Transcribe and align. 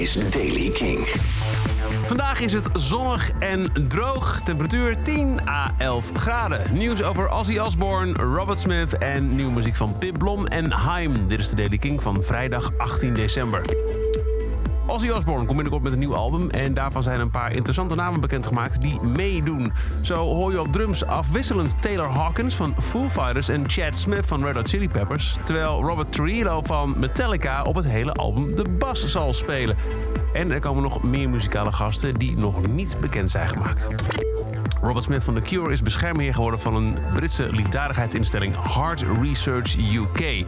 is 0.00 0.14
Daily 0.30 0.70
King. 0.70 1.06
Vandaag 2.06 2.40
is 2.40 2.52
het 2.52 2.68
zonnig 2.72 3.30
en 3.38 3.72
droog. 3.88 4.40
Temperatuur 4.44 4.96
10 5.02 5.48
à 5.48 5.74
11 5.78 6.10
graden. 6.14 6.62
Nieuws 6.72 7.02
over 7.02 7.28
Ozzy 7.28 7.58
Osbourne, 7.58 8.12
Robert 8.12 8.60
Smith 8.60 8.98
en 8.98 9.34
nieuwe 9.34 9.52
muziek 9.52 9.76
van 9.76 9.98
Pip 9.98 10.18
Blom 10.18 10.46
en 10.46 10.72
Haim. 10.72 11.28
Dit 11.28 11.38
is 11.38 11.48
de 11.48 11.56
Daily 11.56 11.78
King 11.78 12.02
van 12.02 12.22
vrijdag 12.22 12.70
18 12.78 13.14
december. 13.14 13.62
Ozzy 14.90 15.08
Osbourne 15.08 15.44
komt 15.44 15.56
binnenkort 15.56 15.82
met 15.82 15.92
een 15.92 15.98
nieuw 15.98 16.14
album 16.14 16.50
en 16.50 16.74
daarvan 16.74 17.02
zijn 17.02 17.20
een 17.20 17.30
paar 17.30 17.52
interessante 17.52 17.94
namen 17.94 18.20
bekendgemaakt 18.20 18.80
die 18.80 19.00
meedoen. 19.00 19.72
Zo 20.02 20.16
hoor 20.16 20.52
je 20.52 20.60
op 20.60 20.72
drums 20.72 21.04
afwisselend 21.04 21.82
Taylor 21.82 22.08
Hawkins 22.08 22.54
van 22.54 22.74
Foo 22.78 23.08
Fighters 23.08 23.48
en 23.48 23.70
Chad 23.70 23.96
Smith 23.96 24.26
van 24.26 24.44
Red 24.44 24.54
Hot 24.54 24.68
Chili 24.68 24.88
Peppers, 24.88 25.38
terwijl 25.44 25.82
Robert 25.82 26.12
Trujillo 26.12 26.62
van 26.62 26.94
Metallica 26.98 27.62
op 27.62 27.74
het 27.74 27.86
hele 27.86 28.12
album 28.12 28.54
de 28.54 28.68
bas 28.78 29.06
zal 29.06 29.32
spelen. 29.32 29.76
En 30.32 30.50
er 30.50 30.60
komen 30.60 30.82
nog 30.82 31.02
meer 31.02 31.28
muzikale 31.28 31.72
gasten 31.72 32.14
die 32.14 32.36
nog 32.36 32.66
niet 32.68 32.96
bekend 33.00 33.30
zijn 33.30 33.48
gemaakt. 33.48 33.88
Robert 34.82 35.04
Smith 35.04 35.24
van 35.24 35.34
The 35.34 35.40
Cure 35.40 35.72
is 35.72 35.82
beschermheer 35.82 36.34
geworden 36.34 36.60
van 36.60 36.74
een 36.74 36.96
Britse 37.14 37.48
liefdadigheidsinstelling 37.52 38.54
Heart 38.74 39.04
Research 39.22 39.76
UK. 39.76 40.44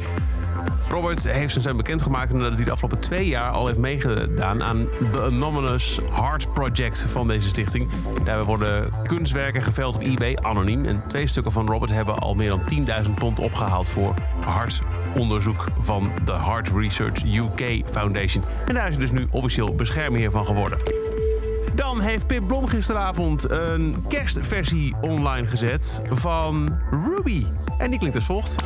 Robert 0.88 1.24
heeft 1.24 1.62
zijn 1.62 1.77
bekendgemaakt 1.77 2.32
nadat 2.32 2.55
hij 2.55 2.64
de 2.64 2.70
afgelopen 2.70 3.00
twee 3.00 3.27
jaar 3.27 3.50
al 3.50 3.66
heeft 3.66 3.78
meegedaan 3.78 4.62
aan 4.62 4.88
The 5.12 5.22
Anonymous 5.22 6.00
Heart 6.10 6.52
Project 6.52 6.98
van 6.98 7.28
deze 7.28 7.48
stichting. 7.48 7.91
Daarbij 8.24 8.45
worden 8.45 8.91
kunstwerken 9.06 9.62
geveld 9.62 9.96
op 9.96 10.02
eBay, 10.02 10.36
anoniem. 10.36 10.84
En 10.84 11.02
twee 11.08 11.27
stukken 11.27 11.52
van 11.52 11.66
Robert 11.66 11.91
hebben 11.91 12.19
al 12.19 12.34
meer 12.34 12.48
dan 12.48 12.60
10.000 13.06 13.10
pond 13.14 13.38
opgehaald 13.38 13.88
voor 13.88 14.14
hartonderzoek 14.44 15.66
van 15.78 16.10
de 16.24 16.33
Heart 16.33 16.69
Research 16.69 17.24
UK 17.24 17.88
Foundation. 17.91 18.44
En 18.66 18.74
daar 18.74 18.88
is 18.88 18.94
hij 18.94 19.05
dus 19.05 19.12
nu 19.12 19.27
officieel 19.30 19.74
beschermheer 19.74 20.30
van 20.30 20.44
geworden. 20.44 20.78
Dan 21.75 22.01
heeft 22.01 22.27
Pip 22.27 22.47
Blom 22.47 22.67
gisteravond 22.67 23.51
een 23.51 24.05
kerstversie 24.09 24.95
online 25.01 25.47
gezet 25.47 26.03
van 26.11 26.79
Ruby. 26.91 27.45
En 27.79 27.91
die 27.91 27.98
klinkt 27.98 28.17
als 28.17 28.27
volgt. 28.27 28.56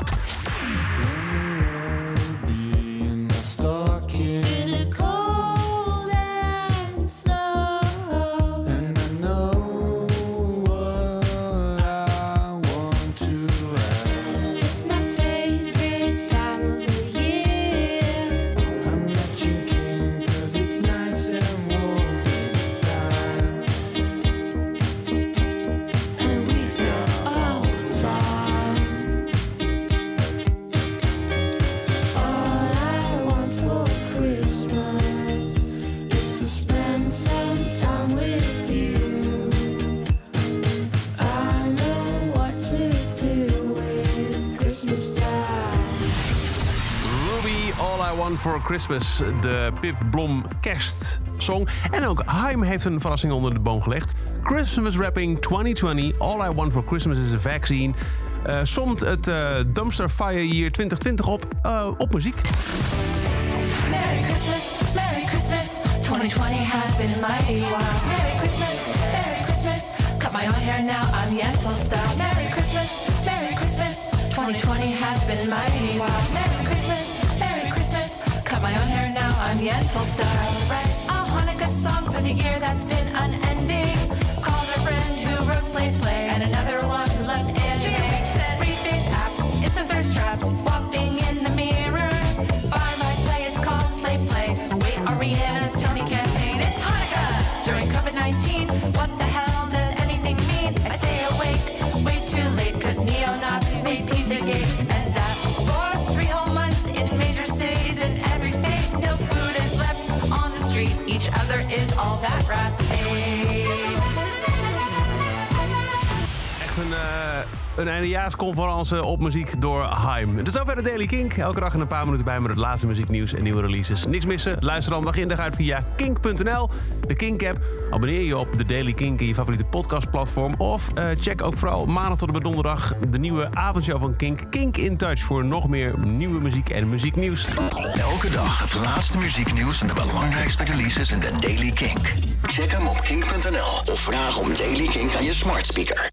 I 48.17 48.19
Want 48.19 48.41
for 48.41 48.61
Christmas. 48.65 49.23
De 49.41 49.73
Pip 49.81 49.97
Blom 50.11 50.45
kerstsong. 50.61 51.69
En 51.91 52.07
ook 52.07 52.23
Haim 52.25 52.63
heeft 52.63 52.85
een 52.85 53.01
verrassing 53.01 53.33
onder 53.33 53.55
de 53.55 53.61
boom 53.61 53.83
gelegd. 53.83 54.13
Christmas 54.43 54.97
Rapping 54.97 55.41
2020. 55.41 56.19
All 56.19 56.51
I 56.51 56.55
Want 56.55 56.73
for 56.73 56.83
Christmas 56.87 57.19
is 57.19 57.35
a 57.35 57.39
Vaccine. 57.39 57.95
Eh, 58.45 58.59
somt 58.63 59.01
het 59.01 59.29
eh, 59.29 59.55
Dumpster 59.67 60.09
Fire 60.09 60.49
Year 60.49 60.71
2020 60.71 61.27
op, 61.27 61.47
eh, 61.63 61.87
op 61.99 62.13
muziek. 62.13 62.41
Merry 63.91 64.23
Christmas, 64.23 64.75
Merry 64.95 65.27
Christmas. 65.27 65.77
2020 66.03 66.73
has 66.73 66.97
been 66.97 67.15
mighty 67.21 67.61
while. 67.61 68.17
Merry 68.17 68.37
Christmas, 68.39 68.75
Merry 69.13 69.43
Christmas. 69.45 69.95
Cut 70.19 70.33
my 70.33 70.47
own 70.47 70.61
hair 70.69 70.83
now, 70.83 71.05
I'm 71.21 71.37
Yentl 71.37 71.77
style. 71.77 72.17
Merry 72.17 72.51
Christmas, 72.51 72.91
Merry 73.25 73.55
Christmas. 73.55 74.11
2020 74.31 74.93
has 75.05 75.25
been 75.27 75.49
mighty 75.49 75.99
Christmas, 75.99 76.33
Merry 76.33 76.65
Christmas. 76.65 77.26
Cut 79.47 79.55
my 79.55 79.61
own 79.61 79.69
hair 79.69 79.81
now, 79.81 79.87
I'm 79.87 79.89
Yentl 79.89 80.03
style. 80.03 80.55
To 80.55 80.71
write 80.71 80.97
a 81.09 81.21
Hanukkah 81.31 81.69
song 81.69 82.13
for 82.13 82.21
the 82.21 82.33
year 82.33 82.59
that's 82.59 82.85
been 82.85 83.09
unending. 83.15 84.06
Each 111.09 111.29
other 111.35 111.61
is 111.71 111.97
all 111.99 112.17
that 112.17 112.49
rats 112.49 112.66
een 117.77 117.89
eindejaarsconferentie 117.89 119.03
op 119.03 119.21
muziek 119.21 119.61
door 119.61 119.83
Haim. 119.83 120.45
Tot 120.45 120.53
zover 120.53 120.77
de 120.77 120.83
Daily 120.83 121.07
Kink. 121.07 121.37
Elke 121.37 121.61
dag 121.61 121.75
in 121.75 121.81
een 121.81 121.87
paar 121.87 122.05
minuten 122.05 122.25
bij 122.25 122.41
met 122.41 122.51
het 122.51 122.59
laatste 122.59 122.87
muzieknieuws 122.87 123.35
en 123.35 123.43
nieuwe 123.43 123.61
releases. 123.61 124.07
Niks 124.07 124.25
missen? 124.25 124.57
Luister 124.61 124.93
dan 124.93 125.05
dag 125.05 125.17
in 125.17 125.29
dag 125.29 125.39
uit 125.39 125.55
via 125.55 125.85
kink.nl, 125.97 126.71
de 127.07 127.15
Kink-app. 127.15 127.59
Abonneer 127.91 128.21
je 128.21 128.37
op 128.37 128.57
de 128.57 128.65
Daily 128.65 128.93
Kink 128.93 129.21
in 129.21 129.27
je 129.27 129.35
favoriete 129.35 129.65
podcastplatform. 129.65 130.55
Of 130.59 130.93
eh, 130.95 131.09
check 131.21 131.43
ook 131.43 131.57
vooral 131.57 131.87
maandag 131.87 132.19
tot 132.19 132.29
en 132.29 132.35
met 132.35 132.43
donderdag 132.43 132.95
de 133.11 133.19
nieuwe 133.19 133.49
avondshow 133.55 134.01
van 134.01 134.17
Kink. 134.17 134.41
Kink 134.51 134.77
in 134.77 134.97
Touch 134.97 135.23
voor 135.23 135.45
nog 135.45 135.69
meer 135.69 135.99
nieuwe 135.99 136.41
muziek 136.41 136.69
en 136.69 136.89
muzieknieuws. 136.89 137.49
Elke 137.95 138.31
dag 138.31 138.61
het 138.61 138.75
laatste 138.75 139.19
muzieknieuws 139.19 139.81
en 139.81 139.87
de 139.87 139.95
belangrijkste 139.95 140.65
releases 140.65 141.13
in 141.13 141.19
de 141.19 141.31
Daily 141.41 141.71
Kink. 141.71 142.13
Check 142.43 142.71
hem 142.71 142.87
op 142.87 143.01
kink.nl 143.01 143.93
of 143.93 144.01
vraag 144.01 144.39
om 144.39 144.49
Daily 144.57 144.87
Kink 144.87 145.15
aan 145.15 145.25
je 145.25 145.35
smart 145.35 145.67
speaker. 145.67 146.05